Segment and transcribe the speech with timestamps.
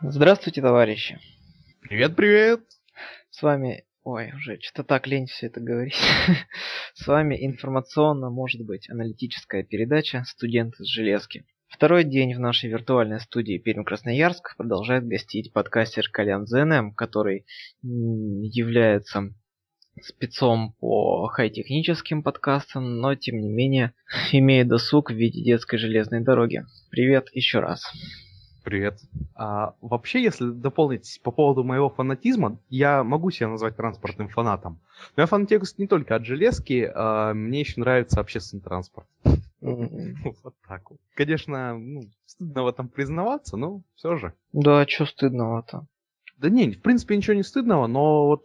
[0.00, 1.18] Здравствуйте, товарищи.
[1.80, 2.60] Привет, привет.
[3.30, 3.84] С вами...
[4.04, 5.96] Ой, уже что-то так лень все это говорить.
[6.94, 11.46] С вами информационно, может быть, аналитическая передача «Студент из железки».
[11.66, 17.44] Второй день в нашей виртуальной студии Пермь-Красноярск продолжает гостить подкастер Колян ЗНМ, который
[17.82, 19.34] является
[20.00, 23.94] спецом по хай-техническим подкастам, но тем не менее
[24.30, 26.64] имеет досуг в виде детской железной дороги.
[26.88, 27.82] Привет еще раз.
[28.68, 29.00] Привет.
[29.34, 34.78] А, вообще, если дополнить по поводу моего фанатизма, я могу себя назвать транспортным фанатом.
[35.16, 39.06] Но я фанатею не только от железки, а мне еще нравится общественный транспорт.
[39.62, 41.00] Вот так вот.
[41.14, 44.34] Конечно, ну, стыдно в этом признаваться, но все же.
[44.52, 45.86] Да, что стыдного-то?
[46.36, 48.44] Да не, в принципе, ничего не стыдного, но вот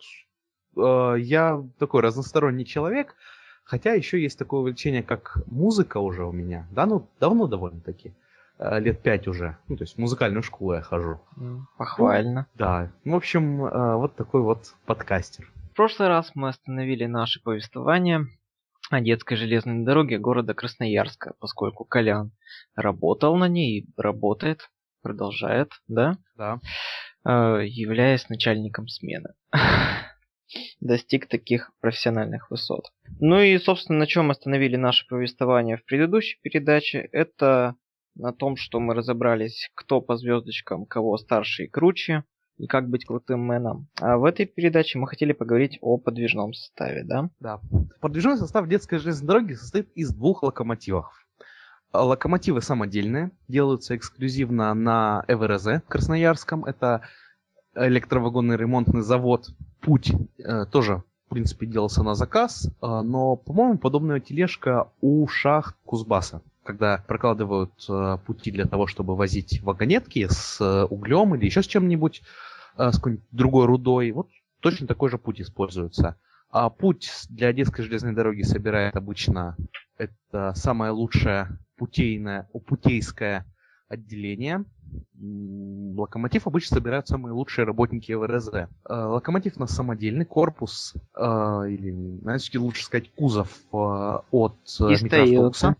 [0.77, 3.17] э, я такой разносторонний человек,
[3.65, 8.13] хотя еще есть такое увлечение, как музыка уже у меня, да, ну, давно довольно-таки.
[8.59, 9.57] Э, лет пять уже.
[9.67, 11.19] Ну, то есть в музыкальную школу я хожу.
[11.77, 12.47] Похвально.
[12.53, 12.91] Ну, да.
[13.03, 15.51] Ну, в общем, э, вот такой вот подкастер.
[15.71, 18.27] В прошлый раз мы остановили наше повествование
[18.91, 22.31] о детской железной дороге города Красноярска, поскольку Колян
[22.75, 24.69] работал на ней, работает,
[25.01, 26.17] продолжает, да?
[26.37, 26.59] Да.
[27.25, 29.33] Э, являясь начальником смены.
[30.79, 32.85] Достиг таких профессиональных высот.
[33.19, 37.75] Ну и, собственно, на чем остановили наше повествование в предыдущей передаче, это
[38.15, 42.23] на том, что мы разобрались, кто по звездочкам, кого старше и круче,
[42.57, 43.87] и как быть крутым мэном.
[43.99, 47.29] А в этой передаче мы хотели поговорить о подвижном составе, да?
[47.39, 47.59] Да.
[47.99, 51.11] Подвижной состав детской железной дороги состоит из двух локомотивов.
[51.91, 56.65] Локомотивы самодельные, делаются эксклюзивно на ЭВРЗ Красноярском.
[56.65, 57.01] Это
[57.75, 60.11] электровагонный ремонтный завод «Путь».
[60.39, 62.67] Э, тоже, в принципе, делался на заказ.
[62.81, 69.15] Э, но, по-моему, подобная тележка у шахт Кузбасса когда прокладывают э, пути для того, чтобы
[69.15, 72.21] возить вагонетки с э, углем или еще с чем-нибудь,
[72.77, 76.17] э, с какой-нибудь другой рудой, вот точно такой же путь используется.
[76.49, 79.57] А путь для детской железной дороги собирает обычно
[79.97, 83.45] это самое лучшее путейное, путейское
[83.87, 84.63] отделение.
[85.19, 88.49] Локомотив обычно собирают самые лучшие работники ВРЗ.
[88.53, 91.21] Э, локомотив у нас самодельный, корпус, э,
[91.69, 95.75] или, знаете, лучше сказать, кузов э, от микроавтобуса.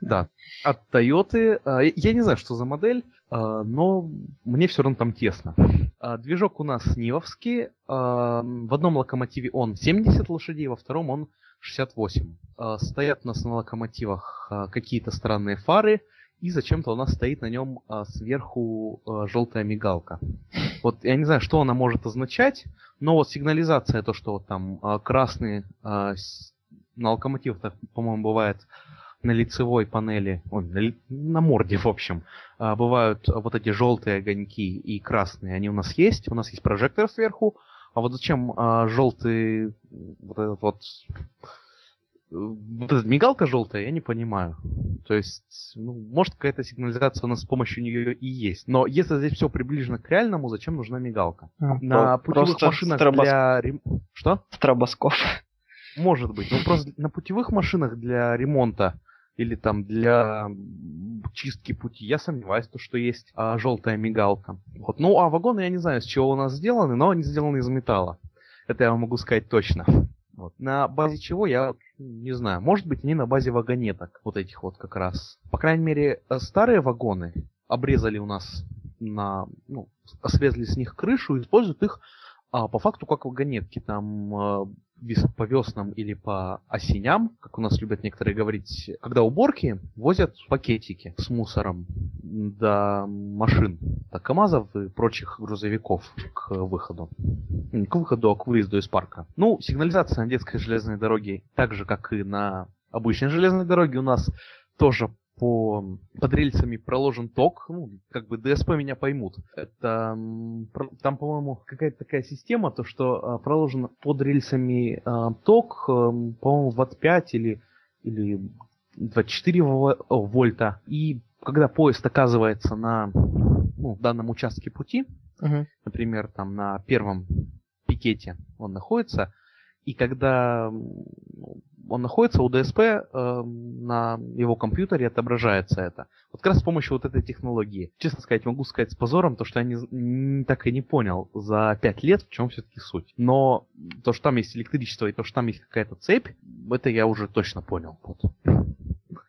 [0.00, 0.28] Да,
[0.64, 1.60] от Toyota.
[1.64, 4.10] А, я не знаю, что за модель, а, но
[4.44, 5.54] мне все равно там тесно.
[6.00, 7.68] А, движок у нас Нивовский.
[7.86, 11.28] В одном локомотиве он 70 лошадей, во втором он
[11.60, 12.36] 68.
[12.78, 16.00] Стоят у нас на локомотивах какие-то странные фары,
[16.40, 20.20] и зачем-то у нас стоит на нем сверху желтая мигалка.
[20.82, 22.64] Вот я не знаю, что она может означать,
[23.00, 26.14] но вот сигнализация, то, что вот там красный на
[26.96, 28.66] локомотивах, по-моему, бывает
[29.26, 32.22] на лицевой панели, ой, на, на морде, в общем,
[32.58, 36.62] а, бывают вот эти желтые огоньки и красные, они у нас есть, у нас есть
[36.62, 37.56] прожектор сверху,
[37.94, 40.82] а вот зачем а, желтый, вот этот вот,
[42.30, 44.56] вот эта мигалка желтая, я не понимаю.
[45.06, 48.68] То есть, ну, может какая-то сигнализация у нас с помощью нее и есть.
[48.68, 51.50] Но если здесь все приближено к реальному, зачем нужна мигалка?
[51.60, 53.24] А, на путевых машинах стробос...
[53.24, 53.62] для...
[54.12, 54.44] Что?
[54.50, 55.12] Стробоскоп.
[55.96, 56.50] Может быть.
[56.50, 59.00] Но просто на путевых машинах для ремонта
[59.36, 60.48] или там для
[61.32, 64.58] чистки пути, я сомневаюсь, то, что есть а, желтая мигалка.
[64.78, 64.98] Вот.
[64.98, 67.68] Ну, а вагоны я не знаю, с чего у нас сделаны, но они сделаны из
[67.68, 68.18] металла.
[68.66, 69.84] Это я могу сказать точно.
[70.36, 70.54] Вот.
[70.58, 72.60] На базе чего, я не знаю.
[72.60, 75.38] Может быть, они на базе вагонеток, вот этих вот как раз.
[75.50, 77.32] По крайней мере, э, старые вагоны
[77.68, 78.64] обрезали у нас
[79.00, 79.88] на, ну,
[80.24, 82.00] срезали с них крышу, используют их
[82.50, 83.80] а, по факту как вагонетки.
[83.80, 84.68] Там а,
[85.36, 91.14] по веснам или по осеням, как у нас любят некоторые говорить, когда уборки возят пакетики
[91.18, 91.86] с мусором
[92.22, 93.78] до машин,
[94.10, 96.02] до КАМАЗов и прочих грузовиков
[96.32, 97.10] к выходу.
[97.88, 99.26] К выходу, к выезду из парка.
[99.36, 104.02] Ну, сигнализация на детской железной дороге, так же, как и на обычной железной дороге, у
[104.02, 104.30] нас
[104.78, 109.36] тоже по под рельсами проложен ток, ну, как бы ДСП меня поймут.
[109.54, 110.16] Это
[111.02, 116.70] там, по-моему, какая-то такая система, то что а, проложен под рельсами а, ток, а, по-моему,
[116.70, 117.62] ватт 5 или,
[118.02, 118.40] или
[118.96, 119.62] 24
[120.08, 120.80] вольта.
[120.86, 125.04] И когда поезд оказывается на ну, данном участке пути,
[125.42, 125.66] uh-huh.
[125.84, 127.26] например, там на первом
[127.86, 129.32] пикете он находится,
[129.84, 130.72] и когда
[131.88, 136.06] он находится у ДСП, э, на его компьютере отображается это.
[136.32, 137.92] Вот как раз с помощью вот этой технологии.
[137.98, 141.30] Честно сказать, могу сказать с позором, то, что я не, не, так и не понял
[141.34, 143.12] за 5 лет, в чем все-таки суть.
[143.16, 143.66] Но
[144.04, 146.28] то, что там есть электричество и то, что там есть какая-то цепь,
[146.70, 147.98] это я уже точно понял.
[148.02, 148.20] Вот.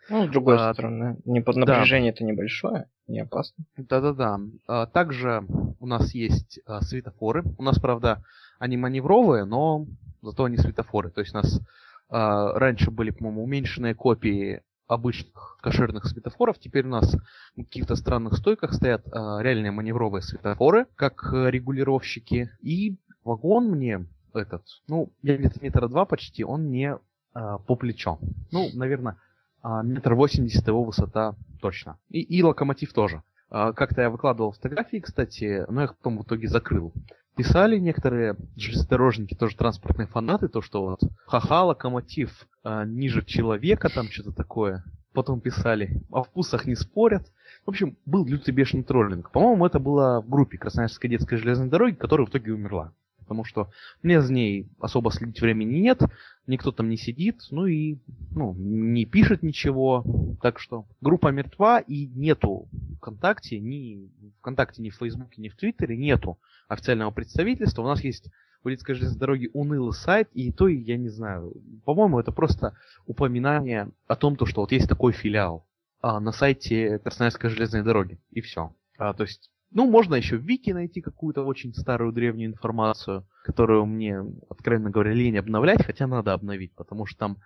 [0.09, 3.65] Ну, с другой а, стороны, не под напряжение это небольшое, не опасно.
[3.75, 4.39] Да-да-да.
[4.65, 5.43] А, также
[5.79, 7.43] у нас есть а, светофоры.
[7.57, 8.23] У нас, правда,
[8.57, 9.85] они маневровые, но
[10.21, 11.09] зато они светофоры.
[11.09, 11.59] То есть у нас
[12.09, 16.59] раньше были, по-моему, уменьшенные копии обычных кошерных светофоров.
[16.59, 17.13] Теперь у нас
[17.57, 22.49] в каких-то странных стойках стоят а, реальные маневровые светофоры, как а, регулировщики.
[22.61, 26.99] И вагон мне этот, ну, я где-то метра два почти, он мне
[27.33, 28.17] а, по плечо.
[28.51, 29.17] Ну, наверное,
[29.61, 31.97] а, метр восемьдесят его высота точно.
[32.07, 33.23] И, и локомотив тоже.
[33.49, 36.93] А, как-то я выкладывал фотографии, кстати, но я их потом в итоге закрыл.
[37.37, 44.07] Писали некоторые железнодорожники, тоже транспортные фанаты, то, что вот ха-ха, локомотив а, ниже человека, там
[44.09, 44.83] что-то такое.
[45.13, 47.27] Потом писали, о вкусах не спорят.
[47.65, 49.31] В общем, был лютый бешеный троллинг.
[49.31, 52.91] По-моему, это было в группе Красноярской детской железной дороги, которая в итоге умерла
[53.27, 53.69] потому что
[54.03, 56.01] мне за ней особо следить времени нет,
[56.47, 57.97] никто там не сидит, ну и
[58.31, 60.05] ну, не пишет ничего,
[60.41, 62.69] так что группа мертва и нету
[62.99, 64.09] ВКонтакте, ни
[64.39, 66.39] ВКонтакте, ни в Фейсбуке, ни в Твиттере нету
[66.69, 67.81] официального представительства.
[67.81, 68.31] У нас есть
[68.63, 71.53] у Лидской железной дороги унылый сайт, и то, я не знаю,
[71.83, 75.67] по-моему, это просто упоминание о том, то, что вот есть такой филиал
[76.01, 78.73] а, на сайте Красноярской железной дороги, и все.
[78.97, 83.85] А, то есть ну, можно еще в Вики найти какую-то очень старую древнюю информацию, которую
[83.85, 87.37] мне, откровенно говоря, лень обновлять, хотя надо обновить, потому что там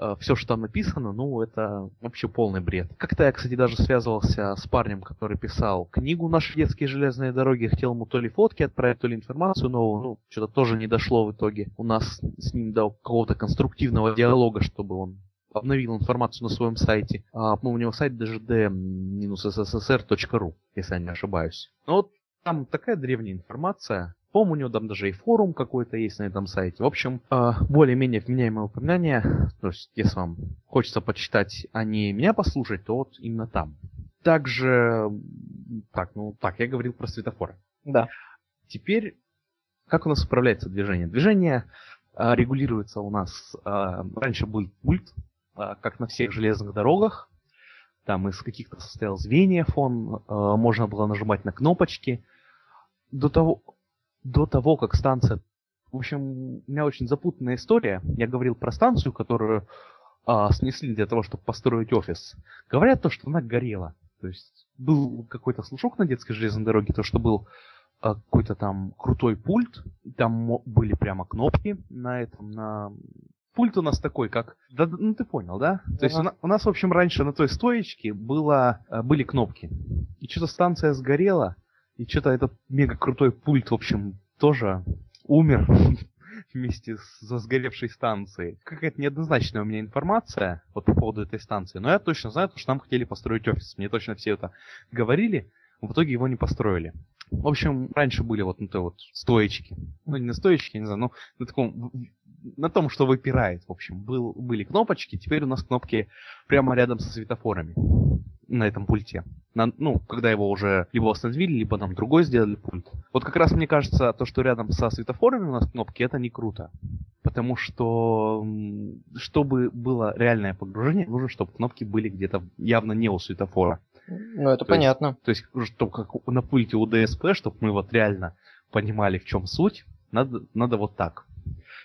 [0.00, 2.92] э, все, что там написано, ну, это вообще полный бред.
[2.96, 7.92] Как-то я, кстати, даже связывался с парнем, который писал книгу «Наши детские железные дороги», хотел
[7.92, 11.32] ему то ли фотки отправить, то ли информацию новую, ну, что-то тоже не дошло в
[11.32, 11.68] итоге.
[11.76, 15.18] У нас с ним до какого-то конструктивного диалога, чтобы он
[15.52, 17.24] обновил информацию на своем сайте.
[17.32, 19.24] А, по-моему, у него сайт dgd-sssr.ru,
[20.74, 21.70] если я не ошибаюсь.
[21.86, 22.10] Но вот
[22.42, 24.14] там такая древняя информация.
[24.32, 26.82] По-моему, у него там даже и форум какой-то есть на этом сайте.
[26.82, 29.50] В общем, а, более-менее вменяемое упоминание.
[29.60, 30.36] То есть, если вам
[30.66, 33.76] хочется почитать, а не меня послушать, то вот именно там.
[34.22, 35.10] Также,
[35.92, 37.56] так, ну так, я говорил про светофоры.
[37.84, 38.08] Да.
[38.68, 39.16] Теперь,
[39.88, 41.08] как у нас управляется движение?
[41.08, 41.64] Движение
[42.14, 45.12] а, регулируется у нас, а, раньше был пульт,
[45.80, 47.28] как на всех железных дорогах.
[48.04, 52.24] Там из каких-то состоял звеньев он, а, можно было нажимать на кнопочки.
[53.10, 53.62] До того,
[54.24, 55.40] до того, как станция...
[55.92, 58.00] В общем, у меня очень запутанная история.
[58.16, 59.66] Я говорил про станцию, которую
[60.24, 62.36] а, снесли для того, чтобы построить офис.
[62.68, 63.94] Говорят то, что она горела.
[64.20, 67.48] То есть был какой-то слушок на детской железной дороге, то, что был
[68.00, 69.82] а, какой-то там крутой пульт,
[70.16, 72.92] там были прямо кнопки на этом, на
[73.54, 74.56] пульт у нас такой, как...
[74.70, 75.82] Да, ну ты понял, да?
[75.98, 79.22] То есть у, на, у нас, в общем, раньше на той стоечке было, э, были
[79.22, 79.70] кнопки.
[80.20, 81.56] И что-то станция сгорела,
[81.96, 84.84] и что-то этот мега крутой пульт, в общем, тоже
[85.24, 85.66] умер
[86.54, 88.58] вместе с сгоревшей станцией.
[88.64, 91.78] Какая-то неоднозначная у меня информация вот по поводу этой станции.
[91.78, 93.76] Но я точно знаю, что нам хотели построить офис.
[93.76, 94.52] Мне точно все это
[94.90, 95.50] говорили.
[95.80, 96.92] В итоге его не построили.
[97.30, 99.76] В общем, раньше были вот на той вот стоечки.
[100.04, 101.92] Ну, не на стоечке, не знаю, но на таком
[102.56, 106.08] на том, что выпирает, в общем, был, были кнопочки, теперь у нас кнопки
[106.46, 107.74] прямо рядом со светофорами
[108.50, 109.24] на этом пульте.
[109.54, 112.86] На, ну, когда его уже либо восстановили, либо нам другой сделали пульт.
[113.12, 116.30] Вот как раз мне кажется, то, что рядом со светофорами у нас кнопки, это не
[116.30, 116.70] круто.
[117.22, 118.44] Потому что,
[119.16, 123.80] чтобы было реальное погружение, нужно, чтобы кнопки были где-то явно не у светофора.
[124.08, 125.18] Ну, это то понятно.
[125.26, 128.34] Есть, то есть, чтобы как на пульте у DSP, чтобы мы вот реально
[128.72, 131.26] понимали, в чем суть, надо, надо вот так.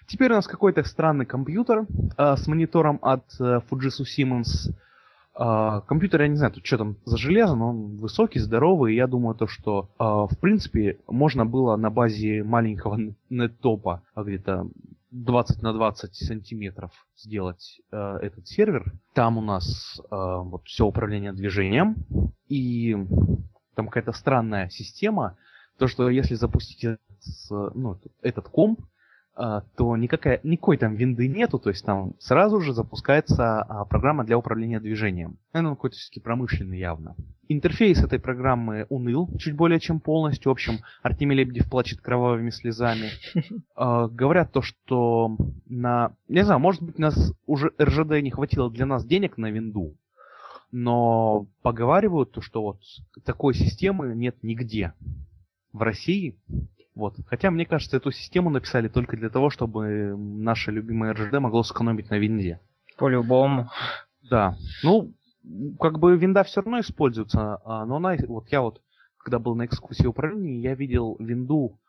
[0.08, 4.72] Теперь у нас какой-то странный компьютер э, с монитором от э, Fujitsu Siemens.
[5.38, 8.94] Э, компьютер, я не знаю, тут что там за железо, но он высокий, здоровый.
[8.94, 14.68] И я думаю, то, что э, в принципе можно было на базе маленького неттопа где-то
[15.10, 18.94] 20 на 20 сантиметров сделать э, этот сервер.
[19.14, 21.96] Там у нас э, вот все управление движением.
[22.48, 22.96] И
[23.74, 25.36] там какая-то странная система.
[25.80, 28.86] То, что если запустить этот, ну, этот комп, а,
[29.36, 34.38] то никакая, никакой там винды нету, то есть там сразу же запускается а, программа для
[34.38, 35.38] управления движением.
[35.52, 37.16] Это какой-то все-таки промышленный явно.
[37.50, 40.50] Интерфейс этой программы уныл чуть более чем полностью.
[40.50, 43.10] В общем, Артемий Лебедев плачет кровавыми слезами.
[43.78, 46.16] А, говорят то, что на...
[46.30, 49.98] Не знаю, может быть, нас уже РЖД не хватило для нас денег на винду,
[50.72, 52.80] но поговаривают то, что вот
[53.26, 54.94] такой системы нет нигде
[55.74, 56.40] в России.
[56.96, 57.16] Вот.
[57.28, 62.10] Хотя, мне кажется, эту систему написали только для того, чтобы наше любимое РЖД могло сэкономить
[62.10, 62.60] на винде.
[62.98, 63.70] По-любому.
[64.30, 64.56] Да.
[64.82, 65.14] Ну,
[65.80, 68.82] как бы винда все равно используется, а, но она, вот я вот,
[69.18, 71.80] когда был на экскурсии управления, я видел винду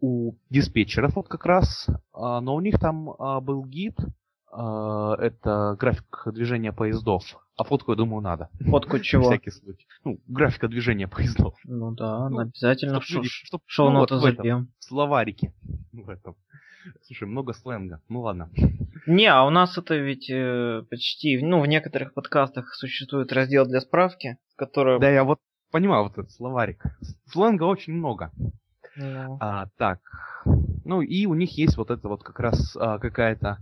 [0.00, 3.96] у диспетчеров вот как раз, а, но у них там а, был гид,
[4.56, 7.22] это график движения поездов.
[7.56, 8.48] А фотку, я думаю, надо.
[8.68, 9.24] Фотку чего?
[9.30, 9.86] всякий случай.
[10.04, 11.54] Ну, графика движения поездов.
[11.64, 14.68] Ну да, Ну, обязательно Чтоб люди- чтоб- шоу-ноты ну, вот в этом, забьем.
[15.92, 16.36] в этом.
[17.02, 18.00] Слушай, много сленга.
[18.08, 18.50] Ну ладно.
[19.06, 23.80] Не, а у нас это ведь э, почти, ну, в некоторых подкастах существует раздел для
[23.80, 25.00] справки, который...
[25.00, 25.38] Да, я вот
[25.72, 26.84] понимаю вот этот словарик.
[27.26, 28.30] Сленга очень много.
[28.96, 30.00] Ну, А, так.
[30.84, 33.58] Ну и у них есть вот это вот как раз а, какая-то а,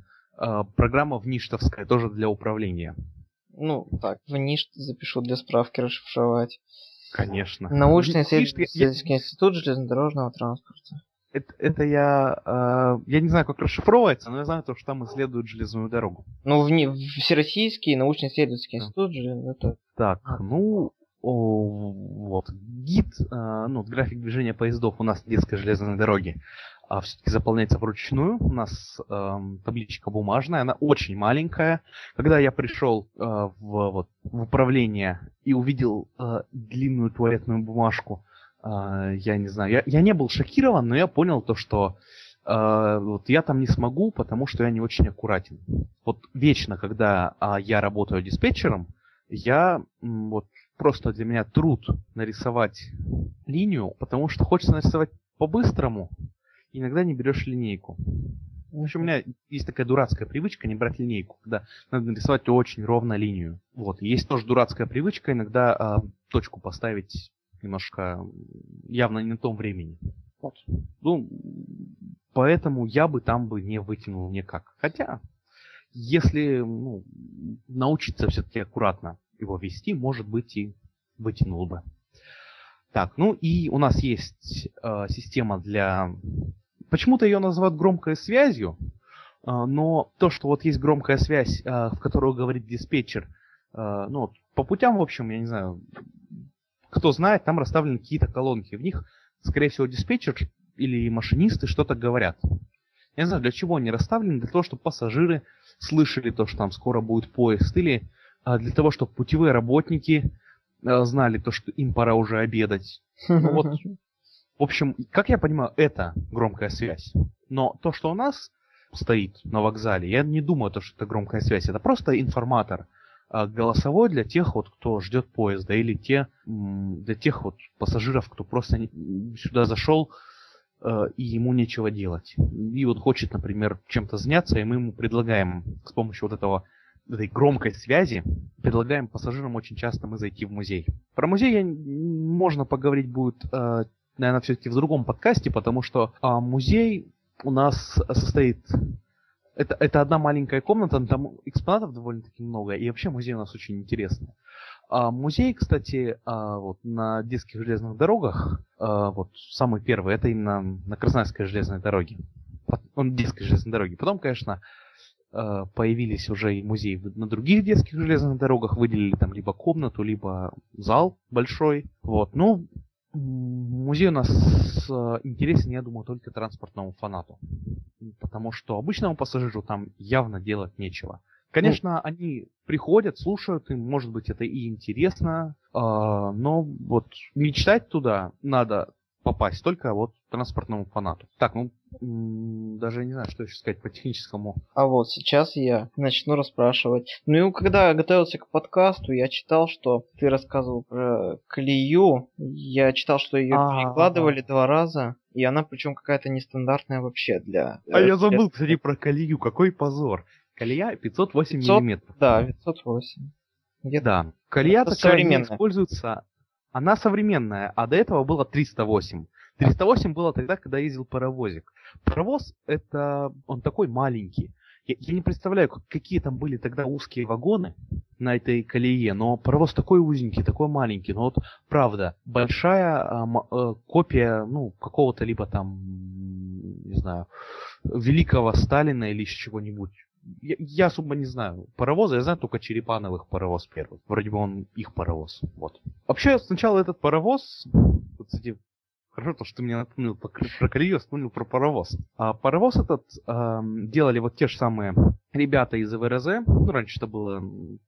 [0.77, 2.95] программа вништовская, тоже для управления.
[3.57, 6.59] ну, так, в НИШ запишу для справки расшифровать.
[7.13, 7.69] Конечно.
[7.69, 10.97] Научный Видишь, я- я- исследовательский институт железнодорожного транспорта.
[11.33, 12.41] Это, это я...
[12.45, 16.25] а, я не знаю, как расшифровывается, но я знаю то, что там исследуют железную дорогу.
[16.45, 18.85] Ну, в, не- Всероссийский научно-исследовательский Да.
[18.87, 19.77] институт же, это...
[19.97, 20.39] Так, А.
[20.43, 21.93] ну, о,
[22.29, 26.37] вот, гид, а, ну, график движения поездов у нас на детской железной дороге
[26.89, 28.37] а, все-таки заполняется вручную.
[28.41, 31.81] У нас ам, табличка бумажная, она очень маленькая.
[32.17, 38.25] Когда я пришел а, в, вот, в управление и увидел а, длинную туалетную бумажку,
[38.63, 41.97] а, я не знаю, я, я не был шокирован, но я понял то, что
[42.45, 45.59] а, вот я там не смогу, потому что я не очень аккуратен.
[46.05, 48.89] Вот вечно, когда а, я работаю диспетчером,
[49.29, 52.91] я вот просто для меня труд нарисовать
[53.47, 56.11] линию, потому что хочется нарисовать по-быстрому,
[56.79, 57.97] иногда не берешь линейку.
[58.71, 62.85] В общем, у меня есть такая дурацкая привычка не брать линейку, когда надо нарисовать очень
[62.85, 63.61] ровно линию.
[63.73, 64.03] Вот.
[64.03, 67.31] Есть тоже дурацкая привычка иногда а, точку поставить
[67.63, 68.21] немножко
[68.89, 69.97] явно не на том времени.
[70.43, 70.57] Вот.
[71.01, 71.29] Ну,
[72.33, 74.75] поэтому я бы там бы не вытянул никак.
[74.79, 75.21] Хотя,
[75.93, 77.05] если ну,
[77.69, 80.75] научиться все-таки аккуратно его вести, может быть и
[81.17, 81.83] вытянул бы.
[82.93, 86.15] Так, ну и у нас есть э, система для...
[86.95, 91.99] Почему-то ее называют громкой связью, э, но то, что вот есть громкая связь, э, в
[91.99, 93.27] которую говорит диспетчер,
[93.73, 95.81] э, ну, по путям, в общем, я не знаю,
[96.91, 98.77] кто знает, там расставлены какие-то колонки.
[98.77, 99.05] В них,
[99.43, 100.37] скорее всего, диспетчер
[100.77, 102.39] или машинисты что-то говорят.
[103.17, 105.43] Я не знаю, для чего они расставлены, для того, чтобы пассажиры
[105.81, 108.09] слышали то, что там скоро будет поезд, или
[108.45, 110.31] а, для того, чтобы путевые работники
[110.87, 113.03] а, знали то, что им пора уже обедать.
[113.29, 113.67] Ну вот,
[114.59, 117.13] в общем, как я понимаю, это громкая связь.
[117.49, 118.51] Но то, что у нас
[118.93, 121.69] стоит на вокзале, я не думаю, то, что это громкая связь.
[121.69, 122.87] Это просто информатор
[123.29, 128.45] а, голосовой для тех, вот, кто ждет поезда, или те, для тех вот пассажиров, кто
[128.45, 128.89] просто
[129.37, 130.11] сюда зашел
[130.83, 132.37] э, и ему нечего делать.
[132.37, 136.65] И вот хочет, например, чем-то заняться, и мы ему предлагаем с помощью вот этого
[137.11, 138.23] этой громкой связи,
[138.63, 140.87] предлагаем пассажирам очень часто мы зайти в музей.
[141.15, 143.85] Про музей я, можно поговорить будет, э,
[144.19, 148.59] наверное, все-таки в другом подкасте, потому что а, музей у нас состоит...
[149.57, 153.77] Это, это одна маленькая комната, там экспонатов довольно-таки много, и вообще музей у нас очень
[153.77, 154.29] интересный.
[154.89, 160.79] А музей, кстати, а, вот на детских железных дорогах, а, вот самый первый, это именно
[160.87, 162.19] на Красноярской железной дороге.
[162.95, 163.97] Он детской железной дороге.
[163.97, 164.61] Потом, конечно,
[165.33, 170.53] а, появились уже и музеи на других детских железных дорогах, выделили там либо комнату, либо
[170.77, 171.87] зал большой.
[172.03, 172.35] Вот.
[172.35, 172.67] Ну,
[173.15, 174.29] музей у нас
[174.91, 177.39] а, интересен, я думаю, только транспортному фанату.
[178.21, 181.21] Потому что обычному пассажиру там явно делать нечего.
[181.51, 188.33] Конечно, они приходят, слушают, им, может быть, это и интересно, а, но вот мечтать туда
[188.43, 188.93] надо
[189.25, 191.27] попасть только вот транспортному фанату.
[191.39, 191.71] Так, ну,
[192.79, 194.57] даже не знаю, что еще сказать по техническому.
[194.75, 197.21] А вот сейчас я начну расспрашивать.
[197.27, 202.29] Ну и когда я готовился к подкасту, я читал, что ты рассказывал про колею.
[202.37, 207.81] Я читал, что ее А, перекладывали два раза, и она причем какая-то нестандартная вообще для...
[207.91, 209.39] А э, я забыл, для- кстати, про колею.
[209.39, 210.25] Какой позор.
[210.55, 211.81] Колея 508 500?
[211.81, 212.17] миллиметров.
[212.21, 213.23] Да, 508.
[213.83, 214.33] Где-то Да.
[214.49, 215.45] Колея такая не современная.
[215.45, 216.25] используется.
[216.75, 219.27] Она современная, а до этого было 308.
[219.59, 221.73] 308 было тогда, когда ездил паровозик.
[222.05, 224.51] Паровоз это он такой маленький.
[224.85, 227.75] Я, я не представляю, как- какие там были тогда узкие вагоны
[228.19, 231.13] на этой колее, но паровоз такой узенький, такой маленький.
[231.13, 231.37] Но вот
[231.69, 235.79] правда, большая м- э, копия, ну, какого-то либо там,
[236.87, 237.29] не знаю,
[237.85, 239.93] великого Сталина или еще чего-нибудь.
[240.41, 244.01] Я, я особо не знаю паровоза, я знаю только Черепановых паровоз первый.
[244.07, 245.41] Вроде бы он их паровоз.
[245.57, 245.81] Вот.
[246.07, 248.57] Вообще, сначала этот паровоз, вот, кстати,
[249.11, 251.97] хорошо, то, что ты мне напомнил про, колею, вспомнил про паровоз.
[252.17, 254.95] А паровоз этот ам, делали вот те же самые
[255.35, 257.43] ребята из ВРЗ, ну, раньше это было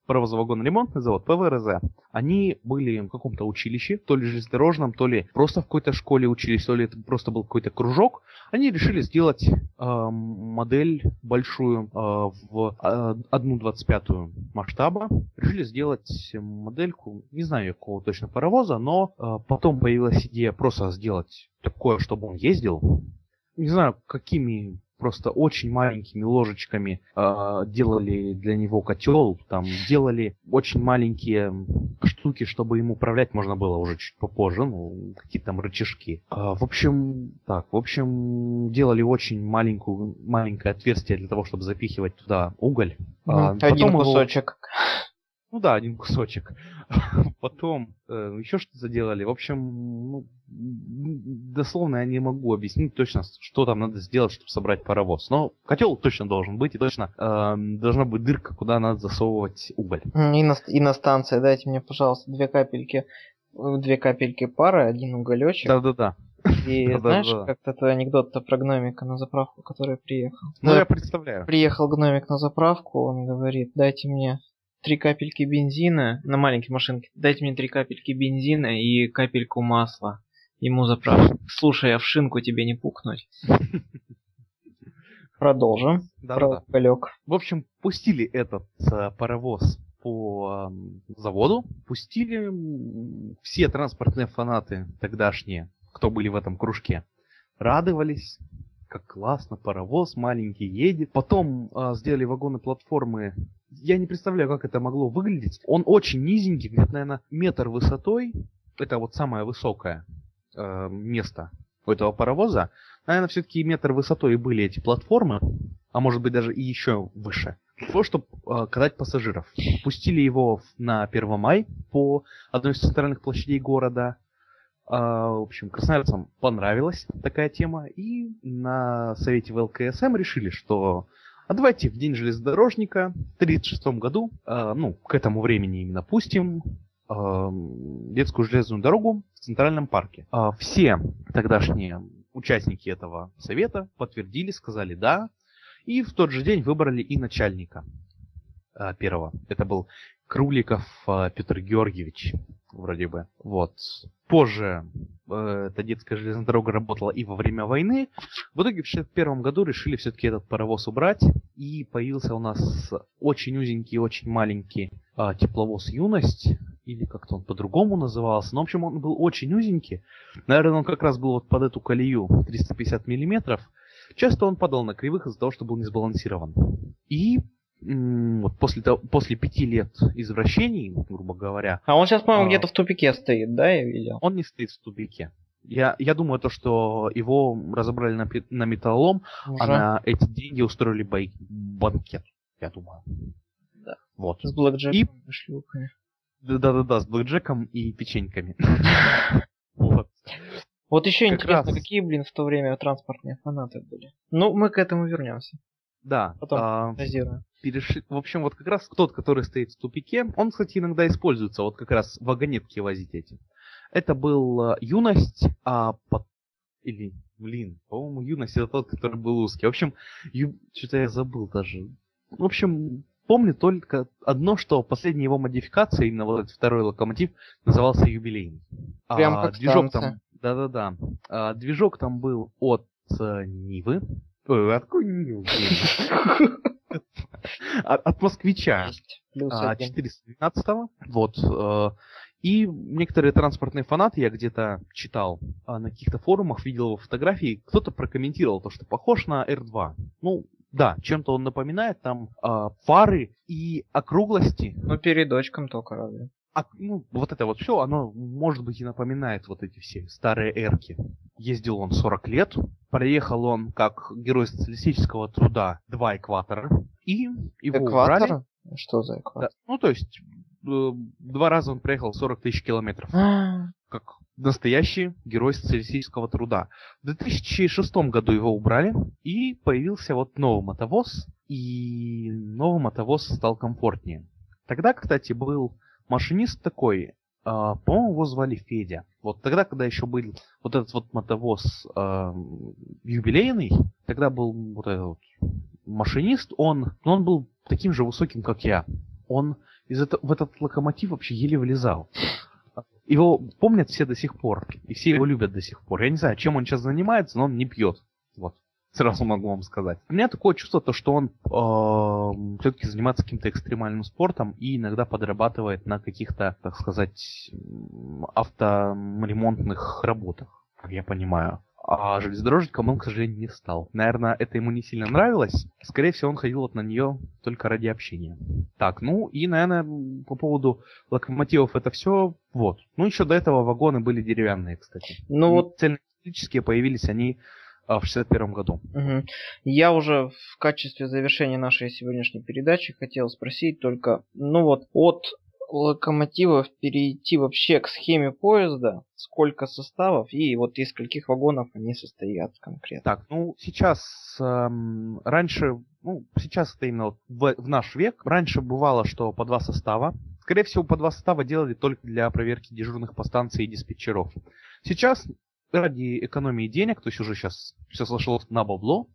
[0.07, 1.81] паровозовагон-ремонтный завод, ПВРЗ,
[2.13, 6.67] они были в каком-то училище, то ли железнодорожном, то ли просто в какой-то школе учились,
[6.67, 8.23] то ли это просто был какой-то кружок.
[8.51, 15.09] Они решили сделать э, модель большую э, в э, 1,25 масштаба.
[15.37, 21.51] Решили сделать модельку, не знаю какого точно паровоза, но э, потом появилась идея просто сделать
[21.63, 23.03] такое, чтобы он ездил.
[23.57, 30.83] Не знаю, какими просто очень маленькими ложечками э, делали для него котел, там делали очень
[30.83, 31.53] маленькие
[32.05, 36.23] штуки, чтобы им управлять можно было уже чуть попозже, ну, какие-то там рычажки.
[36.31, 42.17] Э, в общем, так, в общем, делали очень маленькую, маленькое отверстие для того, чтобы запихивать
[42.17, 42.97] туда уголь.
[43.27, 44.59] Mm, а, один кусочек.
[44.61, 45.07] Его...
[45.53, 46.53] Ну да, один кусочек.
[47.41, 49.25] Потом э, еще что-то заделали.
[49.25, 54.85] В общем, ну, дословно я не могу объяснить точно, что там надо сделать, чтобы собрать
[54.85, 55.31] паровоз.
[55.31, 60.03] Но котел точно должен быть, и точно э, должна быть дырка, куда надо засовывать уголь.
[60.15, 63.07] И на, и на станции дайте мне, пожалуйста, две капельки,
[63.55, 65.69] э, две капельки пара, один уголечек.
[65.69, 66.17] Да-да-да.
[66.67, 70.49] И знаешь, как-то твой анекдот-то про гномика на заправку, который приехал.
[70.63, 71.47] Ну, я представляю.
[71.47, 74.41] Приехал гномик на заправку, он говорит, дайте мне
[74.83, 77.11] три капельки бензина на маленькой машинке.
[77.17, 80.21] Дайте мне три капельки бензина и капельку масла.
[80.61, 81.39] Ему заправку.
[81.49, 83.29] Слушай, а в шинку тебе не пукнуть.
[85.39, 86.09] Продолжим.
[86.23, 86.97] Да, Про да.
[87.27, 92.51] В общем, пустили этот э, паровоз по э, заводу, пустили
[93.43, 97.05] все транспортные фанаты тогдашние, кто были в этом кружке,
[97.59, 98.39] радовались,
[98.89, 101.13] как классно, паровоз маленький едет.
[101.13, 103.35] Потом э, сделали вагоны платформы
[103.71, 105.61] я не представляю, как это могло выглядеть.
[105.67, 108.33] Он очень низенький, где-то, наверное, метр высотой.
[108.79, 110.05] Это вот самое высокое
[110.57, 111.51] э, место
[111.85, 112.71] у этого паровоза.
[113.07, 115.41] Наверное, все-таки метр высотой были эти платформы,
[115.93, 117.57] а может быть даже и еще выше.
[117.79, 119.47] Для того, чтобы э, катать пассажиров.
[119.85, 124.17] Пустили его на 1 май по одной из центральных площадей города.
[124.89, 127.87] Э, в общем, красноярцам понравилась такая тема.
[127.87, 131.07] И на совете ВЛКСМ решили, что
[131.49, 136.63] а давайте в день железнодорожника в 1936 году, э, ну, к этому времени именно пустим
[137.09, 137.49] э,
[138.11, 140.27] детскую железную дорогу Центральном парке.
[140.33, 140.99] Э, все
[141.33, 145.31] тогдашние участники этого совета подтвердили, сказали да,
[145.85, 147.85] и в тот же день выбрали и начальника
[148.75, 149.33] э, первого.
[149.49, 149.87] Это был
[150.27, 152.35] Круликов э, Петр Георгиевич
[152.73, 153.29] вроде бы.
[153.43, 153.75] Вот.
[154.27, 154.85] Позже
[155.31, 158.09] э, эта детская железная дорога работала и во время войны.
[158.53, 161.23] В итоге в 61 году решили все-таки этот паровоз убрать.
[161.55, 164.91] И появился у нас очень узенький, очень маленький
[165.39, 166.51] тепловоз «Юность».
[166.87, 168.55] Или как-то он по-другому назывался.
[168.55, 170.03] Но, в общем, он был очень узенький.
[170.47, 173.61] Наверное, он как раз был вот под эту колею 350 миллиметров.
[174.15, 176.55] Часто он падал на кривых из-за того, что был не сбалансирован.
[177.09, 177.41] И
[177.81, 181.81] вот после, того, после пяти лет извращений, грубо говоря.
[181.87, 184.19] А он сейчас, по-моему, а, где-то в тупике стоит, да, я видел?
[184.23, 185.33] Он не стоит в тупике.
[185.65, 189.63] Я, я думаю, то, что его разобрали на, на металлолом, Уже?
[189.63, 192.23] а на эти деньги устроили бай, банкет,
[192.61, 193.03] я думаю.
[193.75, 193.97] Да.
[194.17, 194.39] Вот.
[194.43, 195.91] С блэкджеком и шлюхами.
[196.41, 198.57] Да-да-да, с блэкджеком и печеньками.
[199.79, 200.09] Вот.
[200.89, 204.15] Вот еще интересно, какие, блин, в то время транспортные фанаты были.
[204.31, 205.59] Ну, мы к этому вернемся.
[206.03, 206.37] Да.
[206.41, 206.95] Потом а,
[207.61, 208.03] перешли.
[208.09, 211.77] В общем, вот как раз тот, который стоит в тупике, он, кстати, иногда используется, вот
[211.77, 213.39] как раз вагонетки возить эти.
[213.91, 216.27] Это был э, юность, а под...
[216.83, 219.67] или, блин, по-моему, юность это тот, который был узкий.
[219.67, 219.95] В общем,
[220.33, 220.57] ю...
[220.73, 221.89] что-то я забыл даже.
[222.31, 227.31] В общем, помню только одно, что последняя его модификация, именно вот этот второй локомотив,
[227.65, 228.63] назывался юбилейный.
[229.09, 230.97] Прям а, как движок там, да-да-да.
[231.29, 232.87] А, движок там был от
[233.19, 234.03] э, Нивы.
[234.47, 235.45] Ой, откуда Нивы?
[237.85, 238.91] от москвича.
[239.51, 240.67] А, 412
[241.09, 241.39] Вот.
[241.39, 241.91] Э,
[242.43, 247.91] и некоторые транспортные фанаты, я где-то читал, а, на каких-то форумах видел его фотографии, кто-то
[247.91, 249.95] прокомментировал то, что похож на R2.
[250.23, 254.75] Ну, да, чем-то он напоминает, там э, фары и округлости.
[254.77, 256.29] Ну, передочком только разве.
[256.55, 260.53] А, ну, вот это вот все, оно, может быть, и напоминает вот эти все старые
[260.57, 260.97] эрки.
[261.39, 262.55] Ездил он 40 лет,
[262.91, 266.71] проехал он как герой социалистического труда два экватора,
[267.05, 267.29] и
[267.61, 268.23] его Экватор?
[268.25, 268.45] убрали.
[268.75, 269.51] Что за экватор?
[269.51, 270.21] Да, ну, то есть,
[270.67, 273.11] э, два раза он проехал 40 тысяч километров.
[273.99, 276.69] Как настоящий герой социалистического труда.
[277.03, 284.27] В 2006 году его убрали, и появился вот новый мотовоз, и новый мотовоз стал комфортнее.
[284.67, 285.79] Тогда, кстати, был
[286.09, 287.15] машинист такой,
[287.49, 289.05] Uh, по-моему, его звали Федя.
[289.23, 293.71] Вот тогда, когда еще был вот этот вот мотовоз uh, юбилейный,
[294.05, 295.21] тогда был вот этот вот
[295.87, 298.85] машинист, он, ну, он был таким же высоким, как я.
[299.29, 299.55] Он
[299.87, 302.11] из это, в этот локомотив вообще еле влезал.
[303.07, 306.03] Его помнят все до сих пор, и все его любят до сих пор.
[306.03, 308.03] Я не знаю, чем он сейчас занимается, но он не пьет.
[308.37, 308.57] Вот.
[308.93, 309.99] Сразу могу вам сказать.
[310.09, 315.05] У меня такое чувство, то, что он э, все-таки занимается каким-то экстремальным спортом и иногда
[315.05, 317.51] подрабатывает на каких-то, так сказать,
[318.35, 321.63] авторемонтных работах, как я понимаю.
[321.89, 323.89] А железнодорожником он, к сожалению, не стал.
[323.93, 325.67] Наверное, это ему не сильно нравилось.
[325.83, 328.37] Скорее всего, он ходил вот на нее только ради общения.
[328.77, 329.85] Так, ну и, наверное,
[330.27, 332.35] по поводу локомотивов это все.
[332.53, 332.81] Вот.
[332.97, 335.19] Ну, еще до этого вагоны были деревянные, кстати.
[335.29, 335.79] Ну вот...
[335.79, 337.39] Цельноэлектрические появились они
[337.87, 338.81] а, в 61 году.
[338.93, 339.25] Угу.
[339.65, 345.23] Я уже в качестве завершения нашей сегодняшней передачи хотел спросить только, ну вот, от
[345.69, 352.53] локомотивов перейти вообще к схеме поезда, сколько составов и вот из скольких вагонов они состоят
[352.61, 353.11] конкретно.
[353.11, 359.05] Так, ну сейчас эм, раньше, ну сейчас это именно в, в наш век, раньше бывало,
[359.05, 360.15] что по два состава.
[360.41, 364.33] Скорее всего, по два состава делали только для проверки дежурных по станции и диспетчеров.
[364.83, 365.27] Сейчас
[365.73, 369.09] ради экономии денег, то есть уже сейчас все сошло на бабло,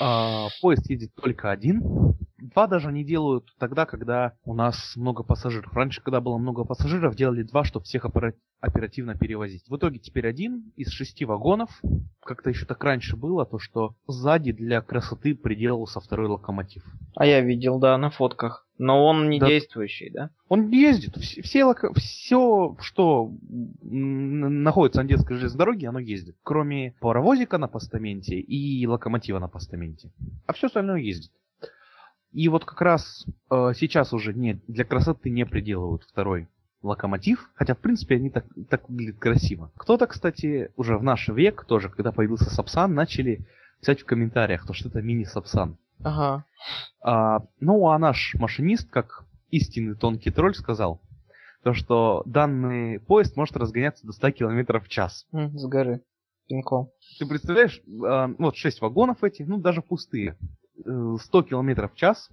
[0.00, 5.72] э, поезд едет только один, Два даже не делают тогда, когда у нас много пассажиров.
[5.72, 8.04] Раньше, когда было много пассажиров, делали два, чтобы всех
[8.60, 9.66] оперативно перевозить.
[9.66, 11.70] В итоге теперь один из шести вагонов.
[12.20, 16.84] Как-то еще так раньше было, то что сзади для красоты приделался второй локомотив.
[17.16, 18.63] А я видел, да, на фотках.
[18.78, 19.46] Но он не да.
[19.46, 20.30] действующий, да?
[20.48, 21.16] Он ездит.
[21.16, 23.32] Все, все, все, что
[23.82, 26.36] находится на детской железной дороге, оно ездит.
[26.42, 30.10] Кроме паровозика на постаменте и локомотива на постаменте.
[30.46, 31.30] А все остальное ездит.
[32.32, 36.48] И вот как раз э, сейчас уже не, для красоты не приделывают второй
[36.82, 39.70] локомотив, хотя в принципе они так, так выглядят красиво.
[39.76, 43.46] Кто-то, кстати, уже в наш век тоже, когда появился Сапсан, начали
[43.80, 45.78] писать в комментариях, то что это мини-Сапсан.
[46.02, 46.44] Ага.
[47.02, 51.00] А, ну а наш машинист, как истинный тонкий тролль, сказал,
[51.62, 55.26] то что данный поезд может разгоняться до 100 км в час.
[55.32, 56.02] с горы.
[56.46, 56.90] Пинком.
[57.18, 60.36] Ты представляешь, э, вот 6 вагонов этих, ну даже пустые.
[60.76, 62.28] 100 км в час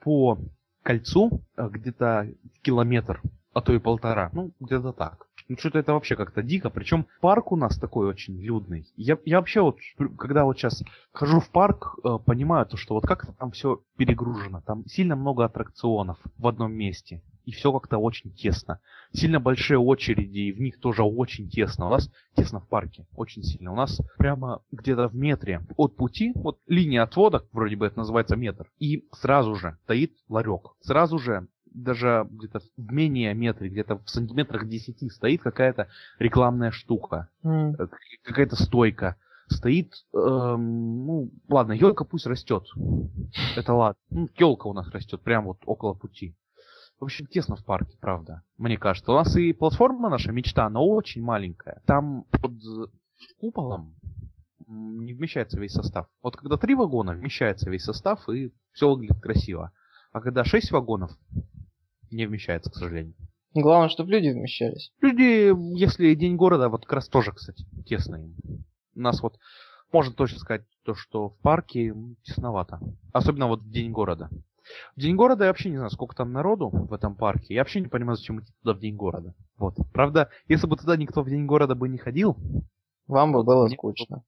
[0.00, 0.38] по
[0.82, 2.28] кольцу э, где-то
[2.62, 3.20] километр,
[3.52, 4.30] а то и полтора.
[4.32, 5.26] Ну, где-то так.
[5.48, 6.70] Ну, что-то это вообще как-то дико.
[6.70, 8.86] Причем парк у нас такой очень людный.
[8.96, 9.78] Я, я вообще вот,
[10.18, 14.62] когда вот сейчас хожу в парк, э, понимаю то, что вот как там все перегружено.
[14.66, 18.80] Там сильно много аттракционов в одном месте и все как-то очень тесно.
[19.12, 21.86] Сильно большие очереди, и в них тоже очень тесно.
[21.86, 23.72] У нас тесно в парке, очень сильно.
[23.72, 28.36] У нас прямо где-то в метре от пути, вот линия отвода, вроде бы это называется
[28.36, 30.74] метр, и сразу же стоит ларек.
[30.80, 37.28] Сразу же даже где-то в менее метре, где-то в сантиметрах 10 стоит какая-то рекламная штука,
[37.44, 37.88] mm.
[38.22, 39.16] какая-то стойка
[39.48, 42.64] стоит, эм, ну, ладно, елка пусть растет.
[43.56, 43.98] Это ладно.
[44.10, 46.36] Ну, елка у нас растет прямо вот около пути.
[46.98, 48.42] В общем, тесно в парке, правда.
[48.58, 49.10] Мне кажется.
[49.10, 51.82] У нас и платформа наша мечта, она очень маленькая.
[51.86, 52.52] Там под
[53.40, 53.94] куполом
[54.66, 56.06] не вмещается весь состав.
[56.22, 59.72] Вот когда три вагона, вмещается весь состав и все выглядит красиво.
[60.12, 61.10] А когда шесть вагонов,
[62.14, 63.14] не вмещается, к сожалению.
[63.54, 64.92] Главное, чтобы люди вмещались.
[65.00, 68.34] Люди, если день города, вот как раз тоже, кстати, тесно им.
[68.94, 69.38] У нас вот,
[69.92, 72.80] можно точно сказать, то, что в парке тесновато.
[73.12, 74.30] Особенно вот в день города.
[74.96, 77.54] В день города я вообще не знаю, сколько там народу в этом парке.
[77.54, 79.34] Я вообще не понимаю, зачем идти туда в день города.
[79.58, 79.76] Вот.
[79.92, 82.36] Правда, если бы туда никто в день города бы не ходил...
[83.06, 84.22] Вам бы было скучно.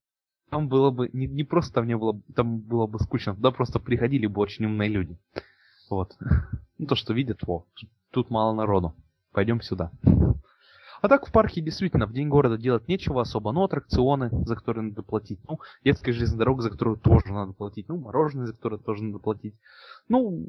[0.50, 1.08] Там было бы...
[1.12, 2.20] Не, не просто там не было...
[2.34, 3.34] Там было бы скучно.
[3.34, 5.16] Туда просто приходили бы очень умные люди.
[5.90, 6.16] Вот.
[6.76, 7.66] Ну, то, что видят, во,
[8.10, 8.96] тут мало народу.
[9.30, 9.92] Пойдем сюда.
[11.04, 13.52] А так в парке действительно в день города делать нечего особо.
[13.52, 15.38] Ну, аттракционы, за которые надо платить.
[15.46, 17.88] Ну, детская железная дорога, за которую тоже надо платить.
[17.88, 19.54] Ну, мороженое, за которое тоже надо платить.
[20.08, 20.46] Ну,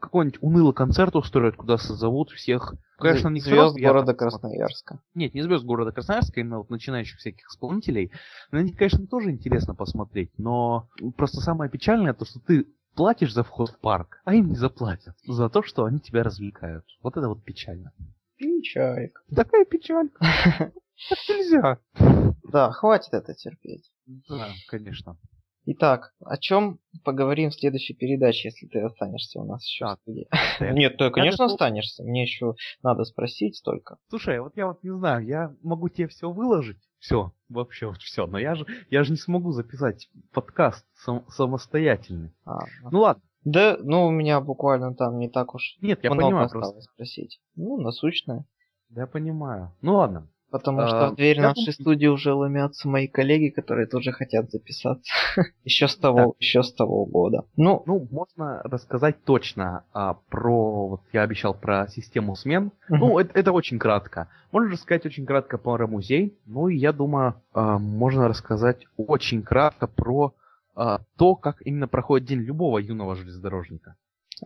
[0.00, 2.74] какой-нибудь унылый концерт устроят, куда созовут всех.
[2.96, 5.00] Конечно, не звезд города Красноярска.
[5.14, 8.10] Нет, не звезд города Красноярска, именно вот начинающих всяких исполнителей.
[8.52, 13.42] На них, конечно, тоже интересно посмотреть, но просто самое печальное то, что ты платишь за
[13.42, 16.84] вход в парк, а им не заплатят за то, что они тебя развлекают.
[17.02, 17.92] Вот это вот печально.
[18.36, 19.22] Печалька.
[19.34, 20.72] Такая печалька.
[21.08, 21.78] Так нельзя.
[22.52, 23.90] Да, хватит это терпеть.
[24.28, 25.16] Да, конечно.
[25.64, 30.00] Итак, о чем поговорим в следующей передаче, если ты останешься у нас еще так,
[30.74, 32.02] Нет, ты, конечно, останешься.
[32.02, 33.98] Мне еще надо спросить столько.
[34.08, 38.26] Слушай, вот я вот не знаю, я могу тебе все выложить, все, вообще вот все,
[38.26, 42.30] но я же, я же не смогу записать подкаст сам, самостоятельный.
[42.44, 42.58] А,
[42.90, 46.46] ну ладно, да, ну у меня буквально там не так уж Нет, я много понимаю
[46.46, 46.92] осталось просто.
[46.92, 47.40] спросить.
[47.56, 48.44] Ну, насущное.
[48.90, 49.72] Да, я понимаю.
[49.80, 50.28] Ну ладно.
[50.50, 54.50] Потому что А, в дверь нашей думаю- студии уже ломятся мои коллеги, которые тоже хотят
[54.50, 55.12] записаться.
[55.64, 57.44] еще с того, еще с того года.
[57.56, 62.72] Ну, Ну, можно рассказать точно а, про, вот я обещал про систему смен.
[62.88, 64.28] Ну, это, это очень кратко.
[64.52, 66.36] Можно рассказать очень кратко про музей.
[66.46, 70.34] Ну, и я думаю, а, можно рассказать очень кратко про
[70.74, 73.94] а, то, как именно проходит день любого юного железнодорожника.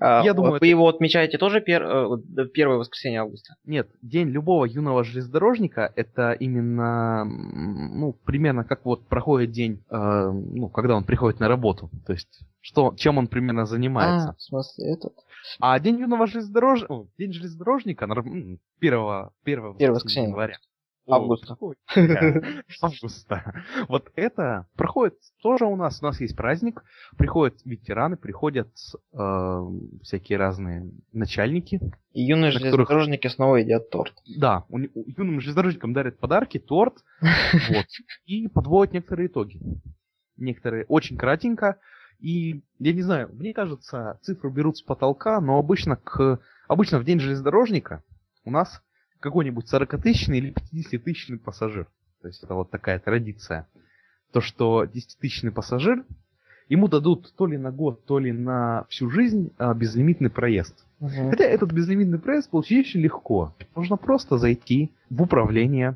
[0.00, 3.54] А, я думаю, вы это- его отмечаете тоже пер- э, первое воскресенье августа?
[3.64, 10.68] Нет, день любого юного железнодорожника это именно, ну, примерно как вот проходит день, э, ну,
[10.68, 11.90] когда он приходит на работу.
[12.06, 14.30] То есть, что, чем он примерно занимается.
[14.30, 15.12] А, в смысле этот?
[15.60, 20.28] А день юного железнодорожника, день железнодорожника, нар- м, первого, первого Первое воскресенья воскресенье.
[20.30, 20.56] января.
[21.06, 21.56] Августа.
[22.82, 23.62] Августа.
[23.88, 26.02] Вот это проходит тоже у нас.
[26.02, 26.82] У нас есть праздник.
[27.18, 28.68] Приходят ветераны, приходят
[29.12, 29.60] э,
[30.02, 31.80] всякие разные начальники.
[32.12, 34.14] И юные На которых- железнодорожники снова едят торт.
[34.36, 37.86] Да, у, не- у юным железнодорожникам дарят подарки, торт, вот,
[38.26, 39.60] и подводят некоторые итоги.
[40.36, 41.78] Некоторые очень кратенько.
[42.20, 47.04] И, я не знаю, мне кажется, цифры берут с потолка, но обычно, к, обычно в
[47.04, 48.02] день железнодорожника
[48.44, 48.80] у нас
[49.24, 51.86] какой-нибудь 40-тысячный или 50-тысячный пассажир.
[52.20, 53.66] То есть это вот такая традиция.
[54.32, 56.04] То, что 10-тысячный пассажир,
[56.68, 60.84] ему дадут то ли на год, то ли на всю жизнь а, безлимитный проезд.
[61.00, 61.30] Мгм.
[61.30, 63.54] Хотя этот безлимитный проезд получить очень легко.
[63.74, 65.94] Нужно просто зайти в управление,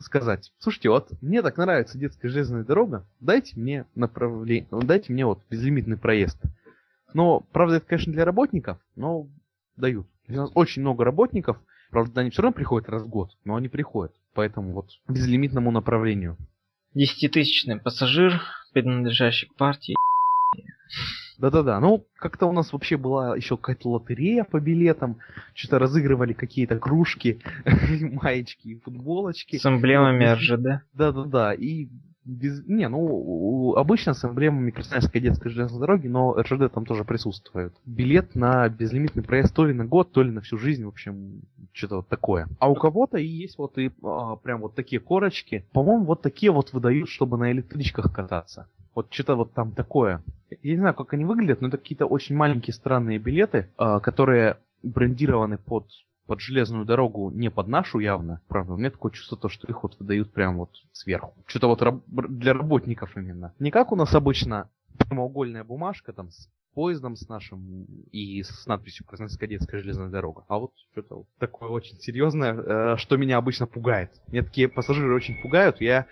[0.00, 5.24] сказать, слушайте, вот мне так нравится детская железная дорога, дайте мне направление, ну, дайте мне
[5.24, 6.38] вот безлимитный проезд.
[7.14, 9.28] Но, правда, это, конечно, для работников, но
[9.76, 10.08] дают.
[10.28, 13.68] У нас очень много работников, правда, они все равно приходят раз в год, но они
[13.68, 14.12] приходят.
[14.34, 16.36] Поэтому вот безлимитному направлению.
[16.94, 18.40] Десятитысячный пассажир,
[18.72, 19.96] принадлежащий к партии.
[21.38, 21.80] Да-да-да.
[21.80, 25.18] Ну, как-то у нас вообще была еще какая-то лотерея по билетам.
[25.54, 27.40] Что-то разыгрывали какие-то кружки,
[28.00, 29.56] маечки и футболочки.
[29.58, 30.84] С эмблемами Вот, РЖД.
[30.94, 31.52] Да-да-да.
[31.52, 31.88] И
[32.26, 32.66] без...
[32.66, 37.72] Не, ну, обычно с эмблемами Красноярской детской железной дороги, но РЖД там тоже присутствует.
[37.86, 41.42] Билет на безлимитный проезд то ли на год, то ли на всю жизнь, в общем,
[41.72, 42.48] что-то вот такое.
[42.58, 45.64] А у кого-то и есть вот и а, прям вот такие корочки.
[45.72, 48.68] По-моему, вот такие вот выдают, чтобы на электричках кататься.
[48.94, 50.22] Вот что-то вот там такое.
[50.62, 54.58] Я не знаю, как они выглядят, но это какие-то очень маленькие странные билеты, а, которые
[54.82, 55.86] брендированы под
[56.26, 58.40] под железную дорогу, не под нашу явно.
[58.48, 61.34] Правда, у меня такое чувство, то, что их вот выдают прям вот сверху.
[61.46, 63.54] Что-то вот раб- для работников именно.
[63.58, 69.06] Не как у нас обычно прямоугольная бумажка там с поездом с нашим и с надписью
[69.06, 70.44] Красноярская детская железная дорога.
[70.46, 74.10] А вот что-то вот такое очень серьезное, э, что меня обычно пугает.
[74.30, 76.06] Меня такие пассажиры очень пугают, я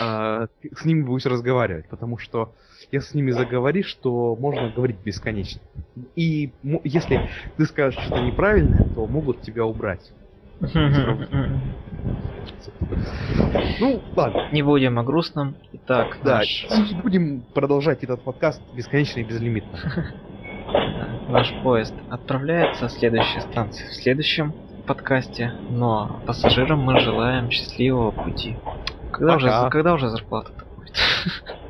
[0.00, 2.56] э, с ними боюсь разговаривать, потому что
[2.90, 5.62] если с ними заговоришь, то можно говорить бесконечно.
[6.16, 6.52] И
[6.82, 10.12] если ты скажешь что-то неправильное, то могут тебя убрать.
[13.80, 14.48] Ну, ладно.
[14.52, 15.56] Не будем о грустном.
[15.72, 16.66] Итак, Да, наш,
[17.02, 19.78] будем продолжать этот подкаст бесконечно и безлимитно.
[21.28, 24.54] наш поезд отправляется в следующей станции в следующем
[24.86, 25.52] подкасте.
[25.70, 28.56] Но пассажирам мы желаем счастливого пути.
[29.12, 29.70] Когда, уже, Пока.
[29.70, 30.94] когда уже зарплата будет?